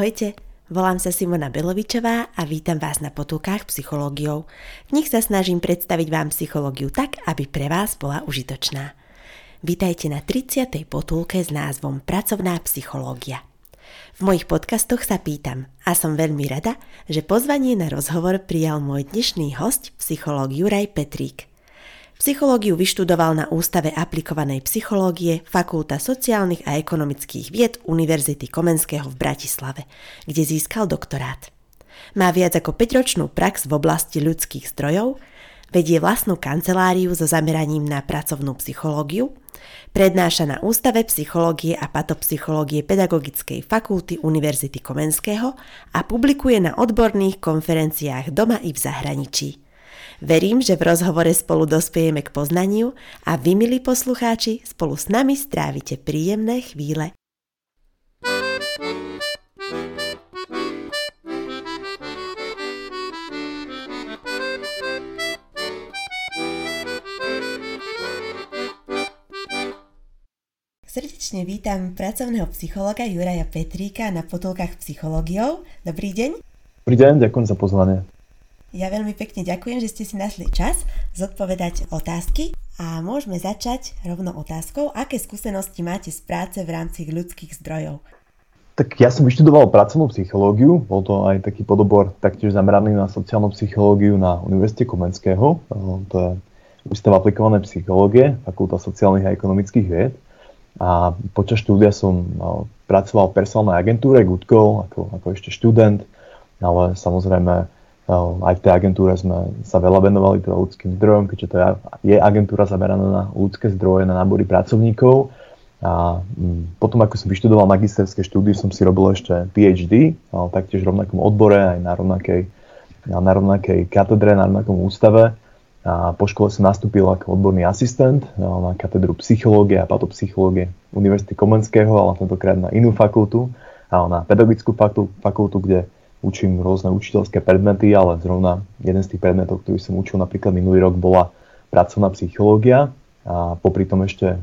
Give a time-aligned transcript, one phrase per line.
[0.00, 0.32] Ahojte,
[0.72, 4.48] volám sa Simona Belovičová a vítam vás na potulkách psychológiou.
[4.88, 8.96] V nich sa snažím predstaviť vám psychológiu tak, aby pre vás bola užitočná.
[9.60, 10.88] Vítajte na 30.
[10.88, 13.44] potulke s názvom Pracovná psychológia.
[14.16, 19.04] V mojich podcastoch sa pýtam a som veľmi rada, že pozvanie na rozhovor prijal môj
[19.04, 21.49] dnešný host, psychológ Juraj Petrík.
[22.20, 29.88] Psychológiu vyštudoval na Ústave aplikovanej psychológie Fakulta sociálnych a ekonomických vied Univerzity Komenského v Bratislave,
[30.28, 31.48] kde získal doktorát.
[32.20, 35.16] Má viac ako 5-ročnú prax v oblasti ľudských zdrojov,
[35.72, 39.32] vedie vlastnú kanceláriu so zameraním na pracovnú psychológiu,
[39.96, 45.56] prednáša na Ústave psychológie a patopsychológie Pedagogickej fakulty Univerzity Komenského
[45.96, 49.69] a publikuje na odborných konferenciách doma i v zahraničí.
[50.20, 52.92] Verím, že v rozhovore spolu dospiejeme k poznaniu
[53.24, 57.16] a vy, milí poslucháči, spolu s nami strávite príjemné chvíle.
[70.84, 75.64] Srdečne vítam pracovného psychologa Juraja Petríka na potulkách psychológiou.
[75.88, 76.44] Dobrý deň.
[76.84, 78.19] Dobrý deň, ďakujem za pozvanie.
[78.70, 80.86] Ja veľmi pekne ďakujem, že ste si našli čas
[81.18, 87.58] zodpovedať otázky a môžeme začať rovno otázkou, aké skúsenosti máte z práce v rámci ľudských
[87.58, 87.98] zdrojov.
[88.78, 93.50] Tak ja som vyštudoval pracovnú psychológiu, bol to aj taký podobor taktiež zameraný na sociálnu
[93.58, 95.58] psychológiu na Univerzite Komenského,
[96.06, 96.30] to je
[96.86, 100.14] Ústav aplikované psychológie, Fakulta sociálnych a ekonomických vied.
[100.78, 102.24] A počas štúdia som
[102.86, 106.06] pracoval v personálnej agentúre Goodcall ako, ako ešte študent,
[106.62, 107.68] ale samozrejme
[108.18, 111.56] aj v tej agentúre sme sa veľa venovali teda ľudským zdrojom, keďže to
[112.02, 115.30] je agentúra zameraná na ľudské zdroje, na nábory pracovníkov.
[115.80, 120.18] A mm, potom, ako som vyštudoval magisterské štúdie, som si robil ešte PhD,
[120.52, 122.50] taktiež v rovnakom odbore, aj na rovnakej,
[123.08, 125.32] na rovnakej katedre, na rovnakom ústave.
[125.80, 131.88] A po škole som nastúpil ako odborný asistent na katedru psychológie a patopsychológie Univerzity Komenského,
[131.96, 133.48] ale tentokrát na inú fakultu,
[133.88, 134.76] na pedagogickú
[135.24, 135.88] fakultu, kde
[136.20, 140.84] učím rôzne učiteľské predmety, ale zrovna jeden z tých predmetov, ktorý som učil napríklad minulý
[140.84, 141.32] rok, bola
[141.72, 142.92] pracovná psychológia
[143.24, 144.38] a popri tom ešte e,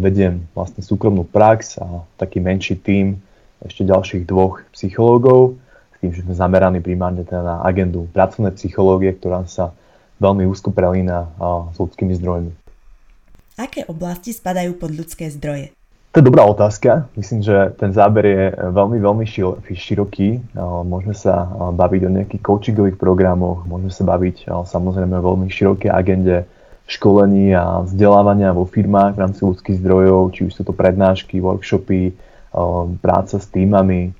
[0.00, 3.20] vediem vlastne súkromnú prax a taký menší tím
[3.64, 5.58] ešte ďalších dvoch psychológov,
[5.94, 9.74] s tým, že sme zameraní primárne teda na agendu pracovnej psychológie, ktorá sa
[10.22, 11.26] veľmi úzko prelína
[11.74, 12.52] s ľudskými zdrojmi.
[13.58, 15.74] Aké oblasti spadajú pod ľudské zdroje?
[16.08, 17.04] To je dobrá otázka.
[17.20, 19.24] Myslím, že ten záber je veľmi, veľmi
[19.76, 20.40] široký.
[20.88, 21.46] Môžeme sa
[21.76, 26.48] baviť o nejakých coachingových programoch, môžeme sa baviť samozrejme o veľmi širokej agende
[26.88, 32.16] školení a vzdelávania vo firmách v rámci ľudských zdrojov, či už sú to prednášky, workshopy,
[33.04, 34.16] práca s týmami,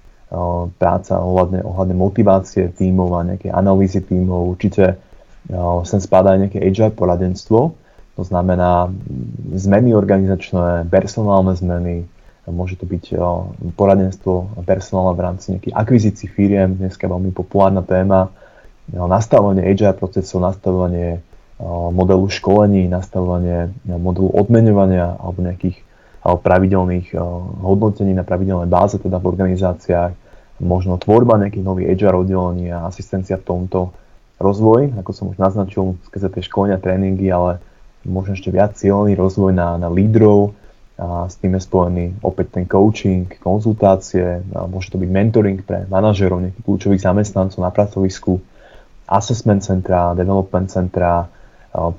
[0.77, 4.53] práca ohľadne, ohľadne motivácie tímov a nejaké analýzy tímov.
[4.53, 5.01] Určite
[5.89, 7.73] sem spadá aj nejaké agile poradenstvo,
[8.19, 8.91] to znamená
[9.55, 12.03] zmeny organizačné, personálne zmeny,
[12.51, 13.15] môže to byť
[13.79, 18.35] poradenstvo personálne v rámci nejakých akvizícií firiem, dneska veľmi populárna téma,
[18.91, 21.23] nastavovanie agile procesov, nastavovanie
[21.95, 25.79] modelu školení, nastavovanie modelu odmeňovania alebo nejakých
[26.27, 27.15] pravidelných
[27.63, 30.13] hodnotení na pravidelnej báze teda v organizáciách,
[30.59, 33.95] možno tvorba nejakých nových agile oddelení a asistencia v tomto
[34.43, 37.63] rozvoj, ako som už naznačil, skrze tie školenia, tréningy, ale
[38.07, 40.55] možno ešte viac cieľný rozvoj na, na lídrov,
[40.99, 45.87] a s tým je spojený opäť ten coaching, konzultácie, a môže to byť mentoring pre
[45.87, 48.43] manažerov, nejakých kľúčových zamestnancov na pracovisku,
[49.07, 51.31] assessment centra, development centra,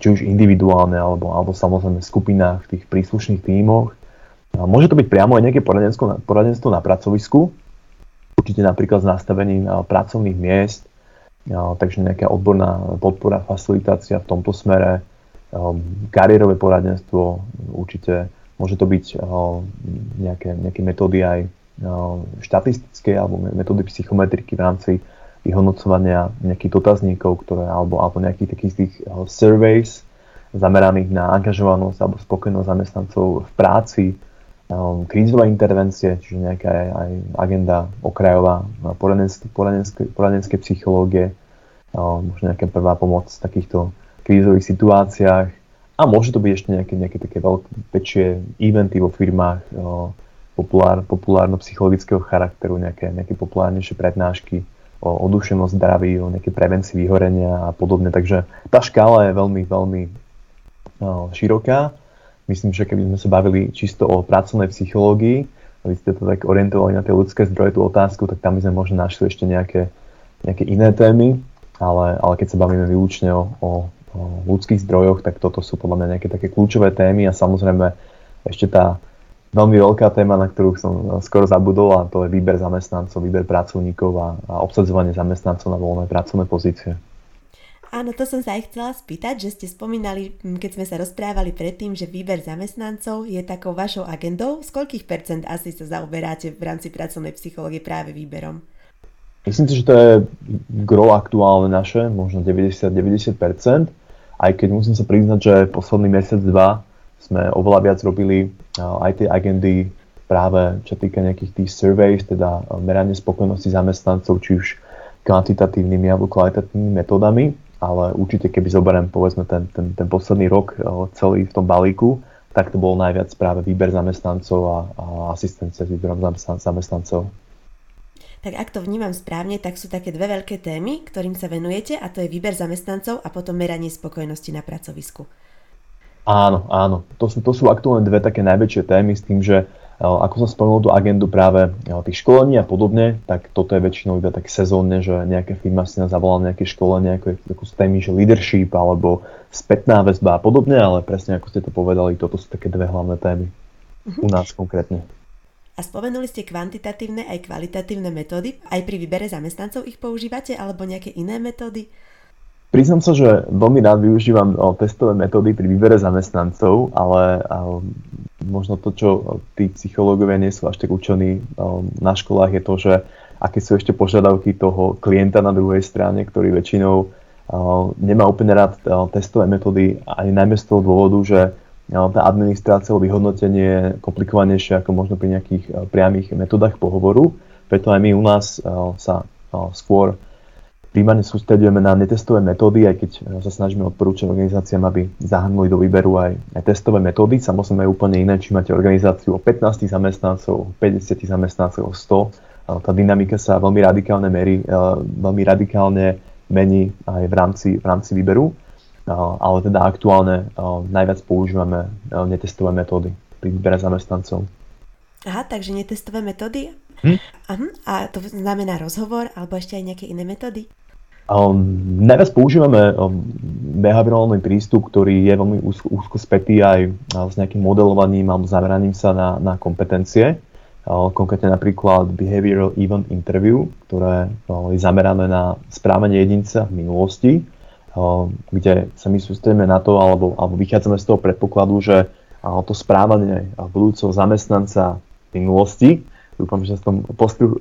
[0.04, 3.96] či už individuálne alebo, alebo samozrejme v skupinách v tých príslušných tímoch.
[4.60, 7.56] A môže to byť priamo aj nejaké poradenstvo, poradenstvo na pracovisku,
[8.36, 10.84] určite napríklad s nastavením pracovných miest,
[11.48, 15.08] takže nejaká odborná podpora, facilitácia v tomto smere,
[16.14, 17.42] kariérové poradenstvo,
[17.74, 18.30] určite
[18.62, 19.66] môže to byť ehm,
[20.22, 24.92] nejaké, nejaké metódy aj ehm, štatistické alebo metódy psychometriky v rámci
[25.42, 28.94] vyhodnocovania nejakých dotazníkov, ktoré, alebo, alebo nejakých takých tých
[29.32, 30.04] surveys
[30.52, 34.06] zameraných na angažovanosť alebo spokojnosť zamestnancov v práci,
[35.10, 38.70] krízové intervencie, čiže nejaká aj, agenda okrajová
[39.02, 41.34] poradenské, poradenské, poradenské psychológie,
[41.98, 43.90] možno nejaká prvá pomoc takýchto
[44.24, 45.48] krízových situáciách
[46.00, 48.26] a môže to byť ešte nejaké, nejaké také veľké, väčšie
[48.56, 50.16] eventy vo firmách o,
[50.56, 54.64] populár, populárno-psychologického charakteru, nejaké, nejaké populárnejšie prednášky
[55.04, 58.16] o, o duševnom zdraví, o nejaké prevencii vyhorenia a podobne.
[58.16, 61.92] Takže tá škála je veľmi, veľmi o, široká.
[62.48, 65.46] Myslím, že keby sme sa bavili čisto o pracovnej psychológii,
[65.80, 68.74] vy ste to tak orientovali na tie ľudské zdroje, tú otázku, tak tam by sme
[68.76, 69.88] možno našli ešte nejaké,
[70.44, 71.40] nejaké iné témy,
[71.80, 73.70] ale, ale keď sa bavíme výlučne o, o,
[74.16, 77.94] o ľudských zdrojoch, tak toto sú podľa mňa nejaké také kľúčové témy a samozrejme
[78.48, 78.98] ešte tá
[79.54, 80.94] veľmi veľká téma, na ktorú som
[81.26, 86.06] skoro zabudol a to je výber zamestnancov, výber pracovníkov a, a obsadzovanie zamestnancov na voľné
[86.06, 86.94] pracovné pozície.
[87.90, 91.98] Áno, to som sa aj chcela spýtať, že ste spomínali, keď sme sa rozprávali predtým,
[91.98, 94.62] že výber zamestnancov je takou vašou agendou.
[94.62, 98.62] Z koľkých percent asi sa zaoberáte v rámci pracovnej psychológie práve výberom?
[99.50, 100.10] Myslím si, že to je
[100.86, 103.90] gro aktuálne naše, možno 90-90%,
[104.40, 106.86] aj keď musím sa priznať, že posledný mesiac, dva
[107.20, 109.92] sme oveľa viac robili aj tie agendy
[110.30, 114.66] práve čo týka nejakých tých surveys, teda meranie spokojnosti zamestnancov, či už
[115.26, 117.46] kvantitatívnymi alebo kvalitatívnymi metódami
[117.80, 120.84] ale určite keby zoberiem povedzme ten, ten, ten posledný rok eh,
[121.16, 122.20] celý v tom balíku,
[122.52, 126.20] tak to bol najviac práve výber zamestnancov a, a asistencia s výberom
[126.60, 127.32] zamestnancov.
[128.40, 132.08] Tak ak to vnímam správne, tak sú také dve veľké témy, ktorým sa venujete a
[132.08, 135.28] to je výber zamestnancov a potom meranie spokojnosti na pracovisku.
[136.24, 137.04] Áno, áno.
[137.20, 139.68] To sú, to sú aktuálne dve také najväčšie témy s tým, že
[140.00, 141.76] ako som spomenul tú agendu práve
[142.08, 146.00] tých školení a podobne, tak toto je väčšinou iba tak sezónne, že nejaká firma si
[146.00, 151.04] nás zavolá nejaké školenie, ako takú témy, že leadership alebo spätná väzba a podobne, ale
[151.04, 154.24] presne ako ste to povedali, toto sú také dve hlavné témy uh-huh.
[154.24, 155.04] u nás konkrétne.
[155.80, 158.60] A spomenuli ste kvantitatívne aj kvalitatívne metódy.
[158.68, 161.88] Aj pri výbere zamestnancov ich používate alebo nejaké iné metódy?
[162.68, 167.48] Priznám sa, že veľmi rád využívam testové metódy pri výbere zamestnancov, ale
[168.44, 171.40] možno to, čo tí psychológovia nie sú až tak učení
[172.04, 172.94] na školách, je to, že
[173.40, 177.08] aké sú ešte požiadavky toho klienta na druhej strane, ktorý väčšinou
[178.04, 178.84] nemá úplne rád
[179.16, 181.40] testové metódy aj najmä z toho dôvodu, že
[181.90, 187.34] tá administrácia alebo vyhodnotenie je komplikovanejšie ako možno pri nejakých priamých metodách pohovoru.
[187.66, 188.62] Preto aj my u nás
[189.02, 189.26] sa
[189.74, 190.14] skôr
[190.90, 193.12] primárne sústredujeme na netestové metódy, aj keď
[193.46, 196.34] sa snažíme odporúčať organizáciám, aby zahrnuli do výberu aj,
[196.66, 197.38] testové metódy.
[197.38, 202.82] Samozrejme je úplne iné, či máte organizáciu o 15 zamestnancov, 50 zamestnancov, 100.
[202.82, 204.66] Tá dynamika sa veľmi radikálne merí,
[205.02, 208.50] veľmi radikálne mení aj v rámci, v rámci výberu.
[209.08, 210.50] Ale teda aktuálne
[210.90, 214.44] najviac používame netestové metódy pri výbere zamestnancov.
[215.28, 216.72] Aha, takže netestové metódy?
[217.04, 217.20] Hm?
[217.48, 220.68] Aha, a to znamená rozhovor alebo ešte aj nejaké iné metódy?
[221.30, 221.62] Um,
[222.02, 223.22] najviac používame um,
[223.86, 228.98] behaviorálny prístup, ktorý je veľmi úzko, úzko spätý aj uh, s nejakým modelovaním alebo zameraním
[228.98, 230.42] sa na, na kompetencie.
[230.90, 237.32] Uh, konkrétne napríklad Behavioral Event Interview, ktoré uh, je zamerané na správanie jedinca v minulosti,
[237.38, 237.59] uh,
[238.54, 242.10] kde sa my sústredíme na to, alebo, alebo vychádzame z toho predpokladu, že
[242.40, 245.02] to správanie budúceho zamestnanca
[245.34, 246.06] v minulosti,
[246.40, 247.04] dúfam, že sa tom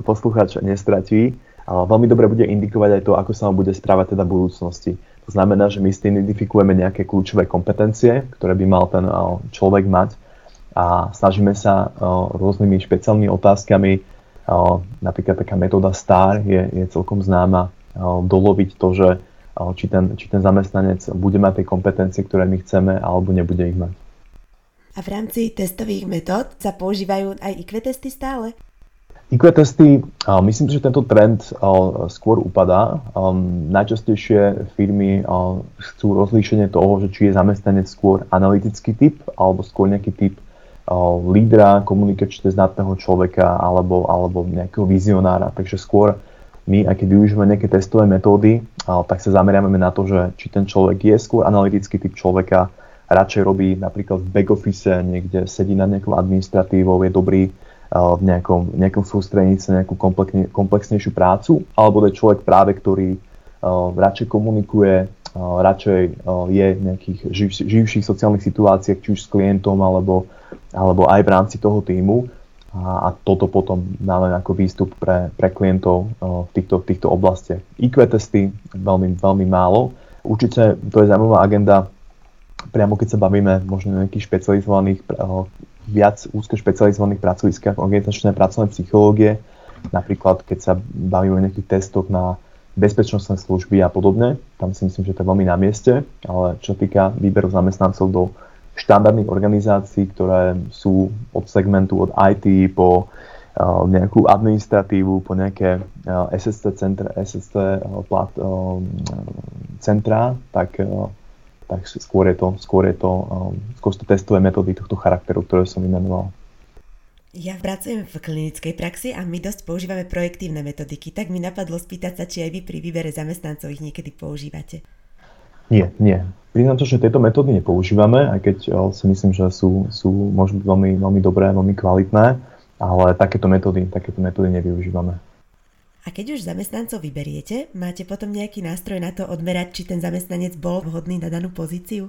[0.04, 1.34] poslucháč nestratí,
[1.66, 4.92] veľmi dobre bude indikovať aj to, ako sa vám bude správať teda v budúcnosti.
[5.28, 9.04] To znamená, že my s tým identifikujeme nejaké kľúčové kompetencie, ktoré by mal ten
[9.52, 10.16] človek mať.
[10.72, 11.90] A snažíme sa
[12.32, 13.92] rôznymi špeciálnymi otázkami,
[15.02, 19.08] napríklad taká metóda STAR je, je celkom známa, doloviť to, že
[19.74, 23.74] či ten, či ten zamestnanec bude mať tie kompetencie, ktoré my chceme, alebo nebude ich
[23.74, 23.92] mať.
[24.94, 28.54] A v rámci testových metód sa používajú aj IQ testy stále?
[29.28, 31.52] IQ testy, myslím, že tento trend
[32.08, 32.96] skôr upadá.
[33.68, 35.20] Najčastejšie firmy
[35.76, 40.34] chcú rozlíšenie toho, že či je zamestnanec skôr analytický typ alebo skôr nejaký typ
[41.28, 45.52] lídra, komunikačne znatného človeka alebo, alebo nejakého vizionára.
[45.52, 46.16] Takže skôr
[46.68, 50.68] my, aj keď využívame nejaké testové metódy, tak sa zameriame na to, že či ten
[50.68, 52.68] človek je skôr analytický typ človeka,
[53.08, 57.48] radšej robí napríklad v back office, niekde sedí na nejakou administratívou, je dobrý
[57.88, 59.96] v nejakom, nejakom sústredení sa nejakú
[60.52, 63.16] komplexnejšiu prácu, alebo je človek práve, ktorý
[63.96, 65.08] radšej komunikuje,
[65.40, 66.02] radšej
[66.52, 70.28] je v nejakých živ, živších sociálnych situáciách, či už s klientom, alebo,
[70.76, 72.28] alebo aj v rámci toho týmu.
[72.68, 77.64] A, a toto potom máme ako výstup pre, pre klientov v týchto, týchto oblastiach.
[77.80, 79.96] IQ testy veľmi, veľmi málo.
[80.20, 81.88] Určite to je zaujímavá agenda,
[82.68, 85.00] priamo keď sa bavíme možno o nejakých špecializovaných
[85.88, 89.40] viac úzko špecializovaných pracoviskách organizačnej pracovnej psychológie,
[89.88, 92.36] napríklad keď sa bavíme o nejakých testoch na
[92.76, 96.76] bezpečnostné služby a podobne, tam si myslím, že to je veľmi na mieste, ale čo
[96.78, 98.22] týka výberu zamestnancov do
[98.78, 106.30] štandardných organizácií, ktoré sú od segmentu od IT po uh, nejakú administratívu, po nejaké uh,
[106.30, 108.78] SST, centra, SST uh, plat, uh,
[109.82, 110.78] centra, tak
[111.68, 113.12] tak skôr je to, skôr je to,
[113.76, 116.32] skôr to testové metódy tohto charakteru, ktoré som vymenoval.
[117.36, 122.12] Ja pracujem v klinickej praxi a my dosť používame projektívne metodiky, tak mi napadlo spýtať
[122.16, 124.80] sa, či aj vy pri výbere zamestnancov ich niekedy používate.
[125.68, 126.24] Nie, nie.
[126.56, 128.56] Priznám to, že tieto metódy nepoužívame, aj keď
[128.90, 132.40] si myslím, že sú, sú možno veľmi, veľmi dobré, veľmi kvalitné,
[132.80, 135.20] ale takéto metódy, takéto metódy nevyužívame.
[136.02, 140.56] A keď už zamestnancov vyberiete, máte potom nejaký nástroj na to odmerať, či ten zamestnanec
[140.56, 142.08] bol vhodný na danú pozíciu?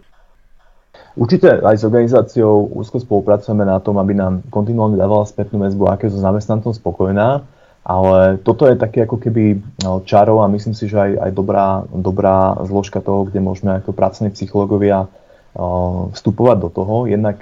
[1.20, 6.08] Určite aj s organizáciou úzko spolupracujeme na tom, aby nám kontinuálne dávala spätnú väzbu, aké
[6.08, 7.44] so zamestnancom spokojná
[7.90, 11.82] ale toto je také ako keby no, čarov a myslím si, že aj, aj dobrá,
[11.90, 15.10] dobrá zložka toho, kde môžeme ako pracovní psychológovia
[16.14, 17.42] vstupovať do toho, jednak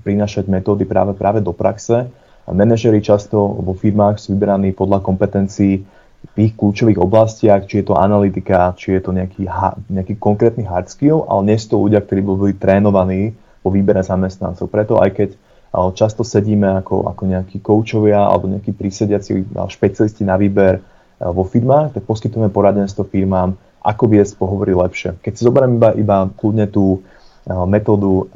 [0.00, 2.08] prinašať metódy práve, práve do praxe.
[2.48, 5.84] Manažery často vo firmách sú vyberaní podľa kompetencií
[6.32, 9.44] v ich kľúčových oblastiach, či je to analytika, či je to nejaký,
[9.92, 14.72] nejaký konkrétny hard skill, ale nie sú to ľudia, ktorí boli trénovaní po výbere zamestnancov.
[14.72, 15.28] Preto aj keď
[15.70, 20.80] Často sedíme ako, ako nejakí koučovia alebo nejakí prísediaci špecialisti na výber
[21.20, 25.20] vo firmách, tak poskytujeme poradenstvo firmám, ako viesť pohovory lepšie.
[25.20, 27.04] Keď si zoberiem iba, iba kľudne tú
[27.46, 28.26] metódu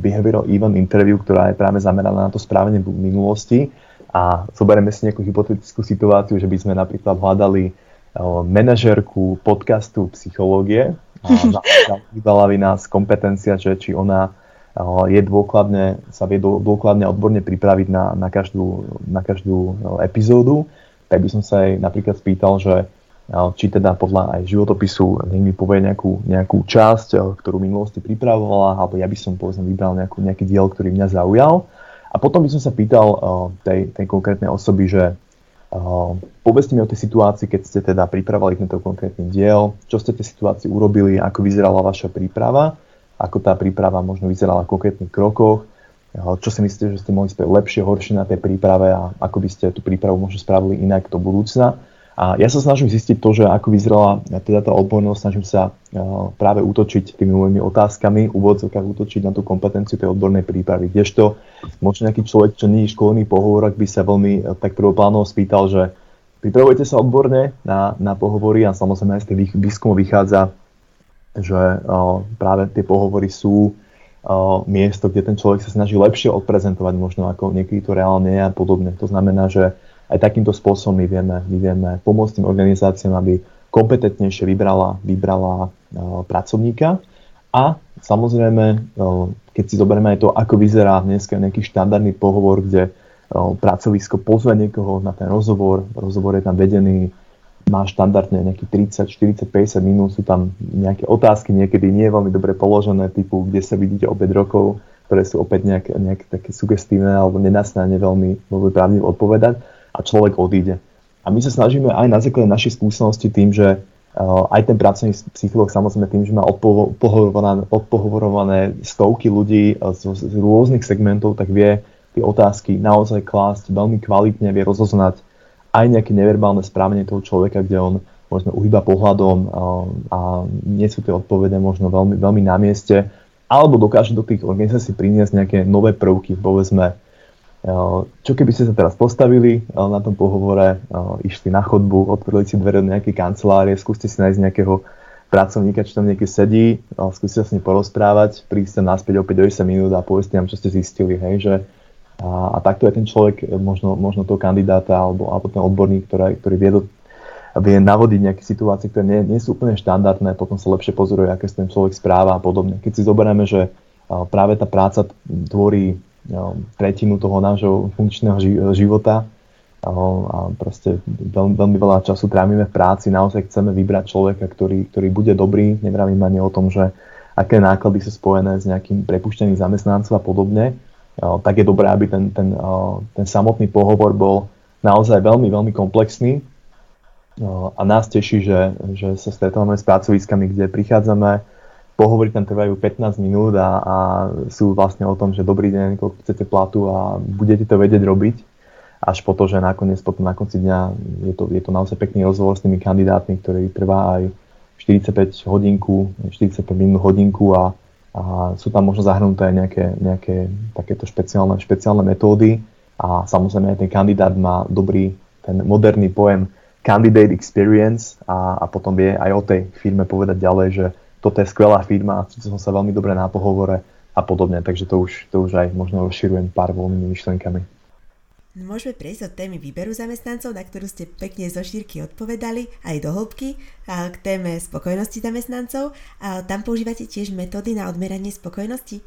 [0.00, 3.68] Behavioral Event Interview, ktorá je práve zameraná na to správanie v minulosti
[4.14, 7.76] a zoberieme si nejakú hypotetickú situáciu, že by sme napríklad hľadali
[8.46, 11.28] manažérku podcastu psychológie a
[12.14, 14.30] vydala by nás kompetencia, že či ona
[14.82, 20.66] je dôkladne, sa vie dôkladne odborne pripraviť na, na, každú, na každú epizódu,
[21.06, 22.90] tak by som sa aj napríklad spýtal, že
[23.56, 29.00] či teda podľa aj životopisu nech mi povie nejakú, nejakú časť, ktorú minulosti pripravovala, alebo
[29.00, 31.64] ja by som povedzme vybral nejakú, nejaký diel, ktorý mňa zaujal.
[32.12, 33.16] A potom by som sa pýtal
[33.64, 35.16] tej, tej konkrétnej osoby, že
[36.44, 40.28] povedzte mi o tej situácii, keď ste teda pripravovali tento konkrétny diel, čo ste tej
[40.34, 42.76] situácii urobili, ako vyzerala vaša príprava
[43.18, 45.66] ako tá príprava možno vyzerala v konkrétnych krokoch,
[46.14, 49.48] čo si myslíte, že ste mohli spraviť lepšie, horšie na tej príprave a ako by
[49.50, 51.74] ste tú prípravu možno spravili inak do budúcna.
[52.14, 55.74] A ja sa snažím zistiť to, že ako vyzerala teda tá odbornosť, snažím sa
[56.38, 60.94] práve útočiť tými mojimi otázkami, úvodzovkách útočiť na tú kompetenciu tej odbornej prípravy.
[60.94, 61.34] Kdežto
[61.82, 65.66] možno nejaký človek, čo nie je školný pohovor, by sa veľmi e, tak prvoplánovo spýtal,
[65.66, 65.82] že
[66.38, 70.54] pripravujete sa odborne na, na pohovory a samozrejme aj z tých výskumov vychádza,
[71.34, 71.82] že
[72.38, 73.74] práve tie pohovory sú
[74.64, 78.48] miesto, kde ten človek sa snaží lepšie odprezentovať možno ako niekedy to reálne je a
[78.48, 78.96] podobne.
[78.96, 79.76] To znamená, že
[80.08, 85.74] aj takýmto spôsobom my vieme, my vieme pomôcť tým organizáciám, aby kompetentnejšie vybrala, vybrala
[86.30, 87.02] pracovníka
[87.50, 88.94] a samozrejme,
[89.54, 92.94] keď si zoberieme aj to, ako vyzerá dneska nejaký štandardný pohovor, kde
[93.34, 97.10] pracovisko pozve niekoho na ten rozhovor, rozhovor je tam vedený
[97.68, 102.52] má štandardne nejakých 30, 40, 50 minút, sú tam nejaké otázky, niekedy nie veľmi dobre
[102.52, 107.12] položené, typu, kde sa vidíte o 5 rokov, ktoré sú opäť nejak, nejak také sugestívne
[107.12, 109.60] alebo nenasnane veľmi, veľmi právne odpovedať
[109.92, 110.76] a človek odíde.
[111.24, 115.16] A my sa snažíme aj na základe našej skúsenosti tým, že uh, aj ten pracovný
[115.32, 121.80] psychológ samozrejme tým, že má odpohovorované, odpohovorované stovky ľudí z, z rôznych segmentov, tak vie
[122.12, 125.18] tie otázky naozaj klásť veľmi kvalitne, vie rozoznať
[125.74, 127.94] aj nejaké neverbálne správanie toho človeka, kde on
[128.30, 129.48] možno uhýba pohľadom a,
[130.14, 130.18] a
[130.64, 133.10] nie sú tie odpovede možno veľmi, veľmi na mieste,
[133.50, 136.96] alebo dokáže do tých organizácií priniesť nejaké nové prvky, povedzme,
[138.24, 140.84] čo keby ste sa teraz postavili na tom pohovore,
[141.24, 144.84] išli na chodbu, otvorili si dvere do nejakej kancelárie, skúste si nájsť nejakého
[145.32, 146.84] pracovníka, čo tam niekde sedí,
[147.16, 150.60] skúste sa s ním porozprávať, príďte naspäť opäť o 10 minút a povedzte nám, čo
[150.60, 151.54] ste zistili, hej, že
[152.24, 156.08] a, a takto je ten človek, e, možno, možno toho kandidáta alebo, alebo ten odborník,
[156.08, 156.80] ktorý, ktorý vie, do,
[157.60, 161.44] vie navodiť nejaké situácie, ktoré nie, nie sú úplne štandardné, potom sa lepšie pozoruje, aké
[161.44, 162.80] sa ten človek správa a podobne.
[162.80, 163.68] Keď si zoberieme, že
[164.08, 165.08] práve tá práca
[165.48, 165.96] tvorí
[166.76, 168.40] tretinu toho nášho funkčného
[168.76, 169.28] života
[169.84, 169.92] a
[170.56, 175.32] proste veľmi, veľmi veľa času trávime v práci, naozaj chceme vybrať človeka, ktorý, ktorý bude
[175.36, 176.88] dobrý, nevravím ani o tom, že
[177.36, 180.72] aké náklady sú spojené s nejakým prepuštením zamestnancov a podobne,
[181.18, 182.54] tak je dobré, aby ten, ten,
[183.14, 184.50] ten samotný pohovor bol
[184.82, 186.42] naozaj veľmi, veľmi komplexný.
[187.74, 188.60] A nás teší, že,
[188.94, 191.42] že sa stretávame s pracoviskami, kde prichádzame,
[191.94, 193.96] pohovory tam trvajú 15 minút a, a
[194.50, 198.36] sú vlastne o tom, že dobrý deň, koľko chcete platu a budete to vedieť robiť.
[199.04, 200.78] Až po to, že nakoniec potom na konci dňa
[201.30, 204.22] je to, je to naozaj pekný rozhovor s tými kandidátmi, ktorý trvá aj
[204.82, 207.74] 45 hodinku, 45 minút hodinku a,
[208.14, 212.62] a sú tam možno zahrnuté nejaké, nejaké takéto špeciálne, špeciálne metódy
[212.94, 216.46] a samozrejme aj ten kandidát má dobrý, ten moderný pojem
[216.86, 220.86] candidate experience a, a potom vie aj o tej firme povedať ďalej, že
[221.18, 223.82] toto je skvelá firma, cítil som sa veľmi dobre na pohovore
[224.14, 227.73] a podobne, takže to už, to už aj možno rozširujem pár voľnými myšlenkami.
[228.54, 233.10] Môžeme prejsť od témy výberu zamestnancov, na ktorú ste pekne zo šírky odpovedali, aj do
[233.10, 233.58] hĺbky,
[233.90, 235.90] k téme spokojnosti zamestnancov.
[236.22, 239.02] A tam používate tiež metódy na odmeranie spokojnosti?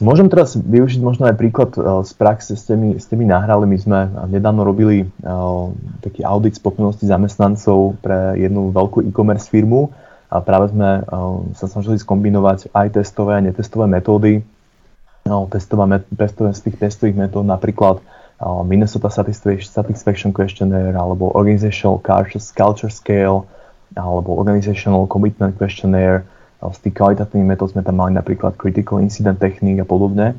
[0.00, 3.68] Môžem teraz využiť možno aj príklad e, z praxe, s tými, s tými nahrali.
[3.68, 3.98] My sme
[4.32, 5.68] nedávno robili uh,
[6.00, 9.92] taký audit spokojnosti zamestnancov pre jednu veľkú e-commerce firmu
[10.32, 14.40] a práve sme uh, sa snažili skombinovať aj testové a netestové metódy
[15.26, 18.00] no, testové, testové, z tých testových metód napríklad
[18.64, 21.98] Minnesota Satisfaction Questionnaire alebo Organizational
[22.54, 23.42] Culture Scale
[23.96, 26.22] alebo Organizational Commitment Questionnaire.
[26.60, 30.36] Z tých kvalitatívnych metód sme tam mali napríklad Critical Incident Technique a podobne.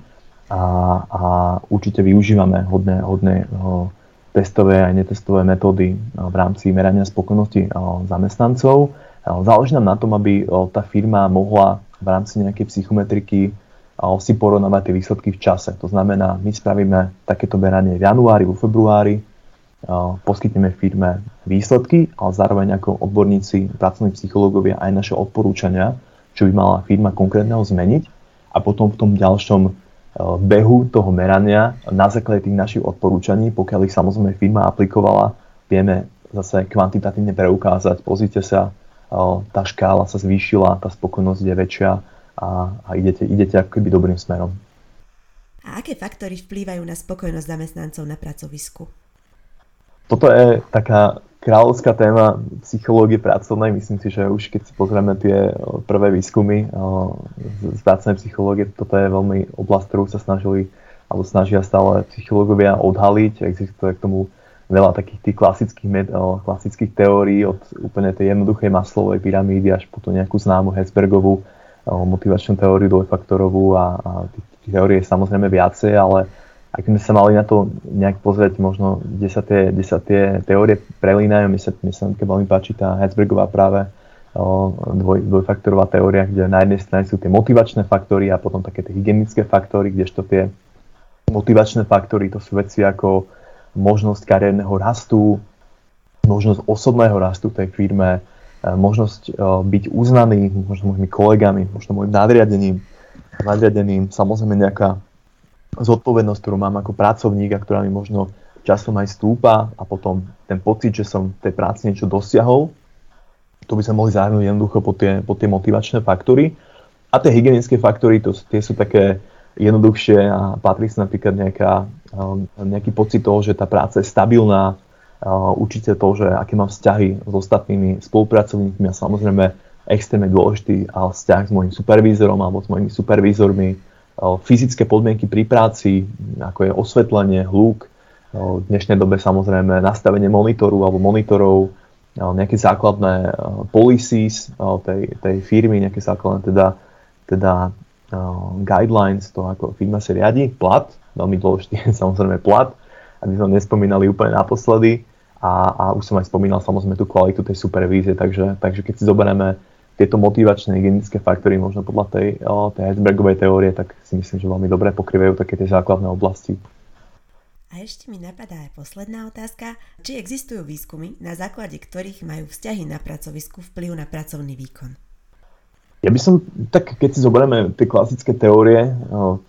[0.47, 0.61] A,
[1.09, 1.21] a
[1.67, 3.49] určite využívame hodné, hodné
[4.31, 7.73] testové a netestové metódy v rámci merania spokojnosti
[8.05, 8.93] zamestnancov.
[9.25, 13.51] Záleží nám na tom, aby tá firma mohla v rámci nejakej psychometriky
[13.97, 15.73] si porovnávať tie výsledky v čase.
[15.81, 19.21] To znamená, my spravíme takéto beranie v januári, vo februári,
[20.25, 25.97] poskytneme firme výsledky, ale zároveň ako odborníci, pracovní psychológovia aj naše odporúčania,
[26.37, 28.03] čo by mala firma konkrétneho zmeniť.
[28.53, 29.61] A potom v tom ďalšom
[30.45, 35.37] behu toho merania na základe tých našich odporúčaní, pokiaľ ich samozrejme firma aplikovala,
[35.69, 38.73] vieme zase kvantitatívne preukázať, pozrite sa,
[39.53, 41.91] tá škála sa zvýšila, tá spokojnosť je väčšia,
[42.37, 44.53] a, a idete, idete ako keby dobrým smerom.
[45.67, 48.87] A aké faktory vplývajú na spokojnosť zamestnancov na pracovisku?
[50.07, 53.75] Toto je taká kráľovská téma psychológie pracovnej.
[53.75, 55.51] Myslím si, že už keď si pozrieme tie
[55.83, 56.71] prvé výskumy
[57.75, 60.71] z pracovnej psychológie, toto je veľmi oblasť, ktorú sa snažili
[61.07, 63.43] alebo snažia stále psychológovia odhaliť.
[63.43, 64.27] Existuje k tomu
[64.67, 66.11] veľa takých tých klasických,
[66.43, 71.47] klasických teórií od úplne tej jednoduchej maslovej pyramídy až po tú nejakú známu Hesbergovú
[71.87, 76.27] motivačnú teóriu dvojfaktorovú a, a tých, teórií je samozrejme viacej, ale
[76.75, 80.43] ak sme sa mali na to nejak pozrieť, možno kde sa tie, kde sa tie
[80.43, 83.87] teórie prelínajú, mi sa, mi sa veľmi páči tá Herzbergová práve
[84.37, 88.93] dvoj, dvojfaktorová teória, kde na jednej strane sú tie motivačné faktory a potom také tie
[88.93, 90.51] hygienické faktory, kdežto tie
[91.31, 93.25] motivačné faktory to sú veci ako
[93.73, 95.41] možnosť kariérneho rastu,
[96.27, 98.21] možnosť osobného rastu tej firme,
[98.63, 102.81] možnosť e, byť uznaný možno mojimi kolegami, možno môjim nadriadením,
[103.45, 104.97] nadriadeným, samozrejme nejaká
[105.77, 108.33] zodpovednosť, ktorú mám ako pracovník a ktorá mi možno
[108.65, 112.73] časom aj stúpa a potom ten pocit, že som tej práci niečo dosiahol,
[113.67, 116.55] to by sa mohli zahrnúť jednoducho po tie, po tie motivačné faktory.
[117.11, 119.19] A tie hygienické faktory, to, tie sú také
[119.59, 121.71] jednoduchšie a patrí sa napríklad nejaká,
[122.11, 124.79] e, nejaký pocit toho, že tá práca je stabilná,
[125.57, 129.45] určite to, že aké mám vzťahy s ostatnými spolupracovníkmi a samozrejme
[129.87, 133.69] extrémne dôležitý vzťah s mojim supervízorom alebo s mojimi supervízormi,
[134.17, 136.05] fyzické podmienky pri práci,
[136.41, 137.87] ako je osvetlenie, hluk,
[138.33, 141.71] v dnešnej dobe samozrejme nastavenie monitoru alebo monitorov,
[142.17, 143.33] nejaké základné
[143.69, 146.67] policies tej, tej firmy, nejaké základné teda,
[147.29, 147.53] teda
[148.65, 152.73] guidelines, to ako firma sa riadi, plat, veľmi dôležitý samozrejme plat,
[153.21, 155.05] aby sme nespomínali úplne naposledy.
[155.37, 159.03] A, a už som aj spomínal samozrejme tú kvalitu tej supervízie, takže, takže keď si
[159.05, 159.53] zoberieme
[159.97, 162.27] tieto motivačné hygienické faktory možno podľa tej,
[162.73, 166.57] tej Heisenbergovej teórie, tak si myslím, že veľmi dobre pokrývajú také tie základné oblasti.
[167.73, 169.75] A ešte mi napadá aj posledná otázka.
[170.01, 175.06] Či existujú výskumy, na základe ktorých majú vzťahy na pracovisku vplyv na pracovný výkon?
[176.05, 178.93] Ja by som, tak keď si zoberieme tie klasické teórie,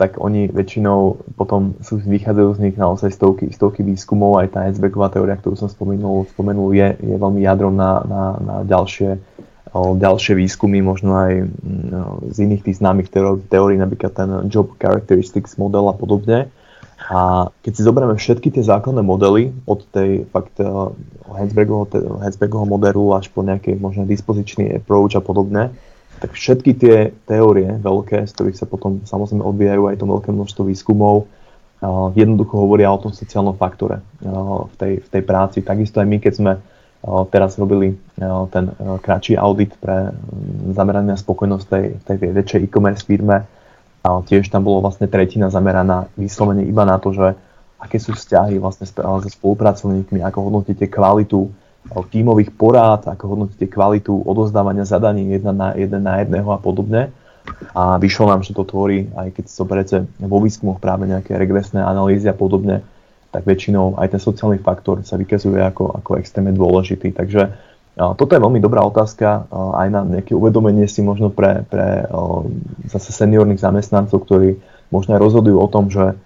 [0.00, 5.12] tak oni väčšinou potom sú, vychádzajú z nich naozaj stovky, stovky výskumov, aj tá Hesbergová
[5.12, 9.20] teória, ktorú som spomenul, spomenul je, je veľmi jadrom na, na, na ďalšie,
[9.76, 11.32] ďalšie výskumy, možno aj
[12.32, 13.12] z iných tých známych
[13.52, 16.48] teórií, napríklad ten Job Characteristics model a podobne.
[17.12, 20.56] A keď si zoberieme všetky tie základné modely od tej fakt
[22.24, 25.76] Hesbergovho modelu až po nejaký možno dispozičný approach a podobne,
[26.18, 30.62] tak všetky tie teórie veľké, z ktorých sa potom samozrejme odvíjajú aj to veľké množstvo
[30.66, 31.30] výskumov,
[32.18, 34.02] jednoducho hovoria o tom sociálnom faktore
[34.68, 35.62] v tej, v tej práci.
[35.62, 36.52] Takisto aj my, keď sme
[37.30, 37.94] teraz robili
[38.50, 40.10] ten kratší audit pre
[40.74, 43.46] zameranie na spokojnosť tej, tej väčšej e-commerce firme,
[44.02, 47.38] tiež tam bolo vlastne tretina zameraná vyslovene iba na to, že
[47.78, 51.46] aké sú vzťahy vlastne so spolupracovníkmi, ako hodnotíte kvalitu
[51.88, 57.10] tímových porád, ako hodnotíte kvalitu odozdávania zadaní jedna na, jeden na jedného a podobne.
[57.72, 62.28] A vyšlo nám, že to tvorí, aj keď zoberete vo výskumoch práve nejaké regresné analýzy
[62.28, 62.84] a podobne,
[63.32, 67.12] tak väčšinou aj ten sociálny faktor sa vykazuje ako, ako extrémne dôležitý.
[67.16, 67.56] Takže
[67.96, 72.04] toto je veľmi dobrá otázka aj na nejaké uvedomenie si možno pre, pre
[72.86, 74.60] zase seniorných zamestnancov, ktorí
[74.92, 76.16] možno aj rozhodujú o tom, že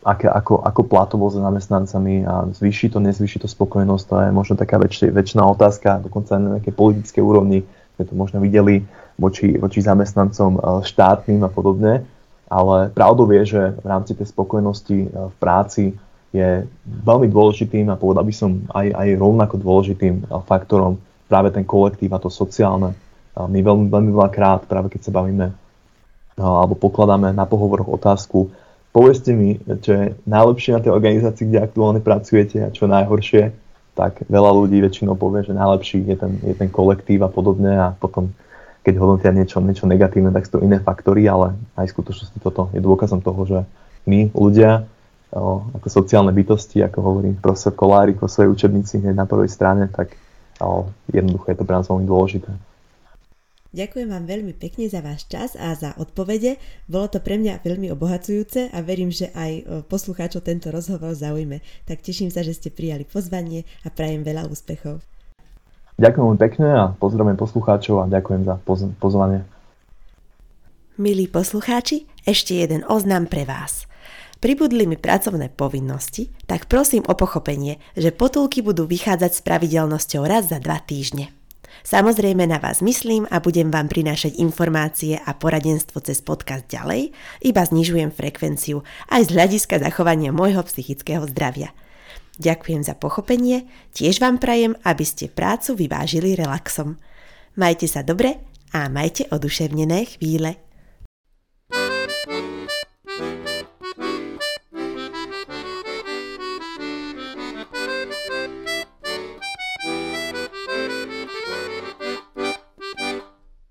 [0.00, 4.54] aké, ako, ako platovo za zamestnancami a zvýši to, nezvýši to spokojnosť, to je možno
[4.58, 7.62] taká väč, väčšiná otázka, dokonca aj na nejakej politickej úrovni,
[7.94, 8.82] sme to možno videli
[9.20, 12.02] voči, voči zamestnancom štátnym a podobne,
[12.50, 15.94] ale pravdou je, že v rámci tej spokojnosti v práci
[16.34, 20.98] je veľmi dôležitým a povedal by som aj, aj rovnako dôležitým faktorom
[21.30, 22.94] práve ten kolektív a to sociálne.
[23.38, 25.54] My veľmi, veľmi veľa krát, práve keď sa bavíme
[26.40, 28.48] alebo pokladáme na pohovoroch otázku,
[28.90, 33.54] povedzte mi, čo je najlepšie na tej organizácii, kde aktuálne pracujete a čo najhoršie,
[33.94, 37.92] tak veľa ľudí väčšinou povie, že najlepší je ten, je ten kolektív a podobne a
[37.98, 38.32] potom
[38.80, 42.72] keď hodnotia niečo, niečo negatívne, tak sú to iné faktory, ale aj v skutočnosti toto
[42.72, 43.58] je dôkazom toho, že
[44.08, 44.88] my ľudia
[45.36, 49.84] o, ako sociálne bytosti, ako hovorím profesor Kolárik vo svojej učebnici hneď na prvej strane,
[49.92, 50.16] tak
[50.64, 52.50] o, jednoducho je to pre nás veľmi dôležité.
[53.70, 56.58] Ďakujem vám veľmi pekne za váš čas a za odpovede.
[56.90, 61.62] Bolo to pre mňa veľmi obohacujúce a verím, že aj poslucháčov tento rozhovor zaujme.
[61.86, 65.06] Tak teším sa, že ste prijali pozvanie a prajem veľa úspechov.
[66.02, 69.46] Ďakujem veľmi pekne a pozdravujem poslucháčov a ďakujem za poz- pozvanie.
[70.98, 73.86] Milí poslucháči, ešte jeden oznam pre vás.
[74.42, 80.50] Pribudli mi pracovné povinnosti, tak prosím o pochopenie, že potulky budú vychádzať s pravidelnosťou raz
[80.50, 81.30] za dva týždne.
[81.80, 87.62] Samozrejme na vás myslím a budem vám prinášať informácie a poradenstvo cez podcast ďalej, iba
[87.64, 91.72] znižujem frekvenciu aj z hľadiska zachovania môjho psychického zdravia.
[92.40, 96.96] Ďakujem za pochopenie, tiež vám prajem, aby ste prácu vyvážili relaxom.
[97.56, 98.40] Majte sa dobre
[98.72, 100.69] a majte oduševnené chvíle.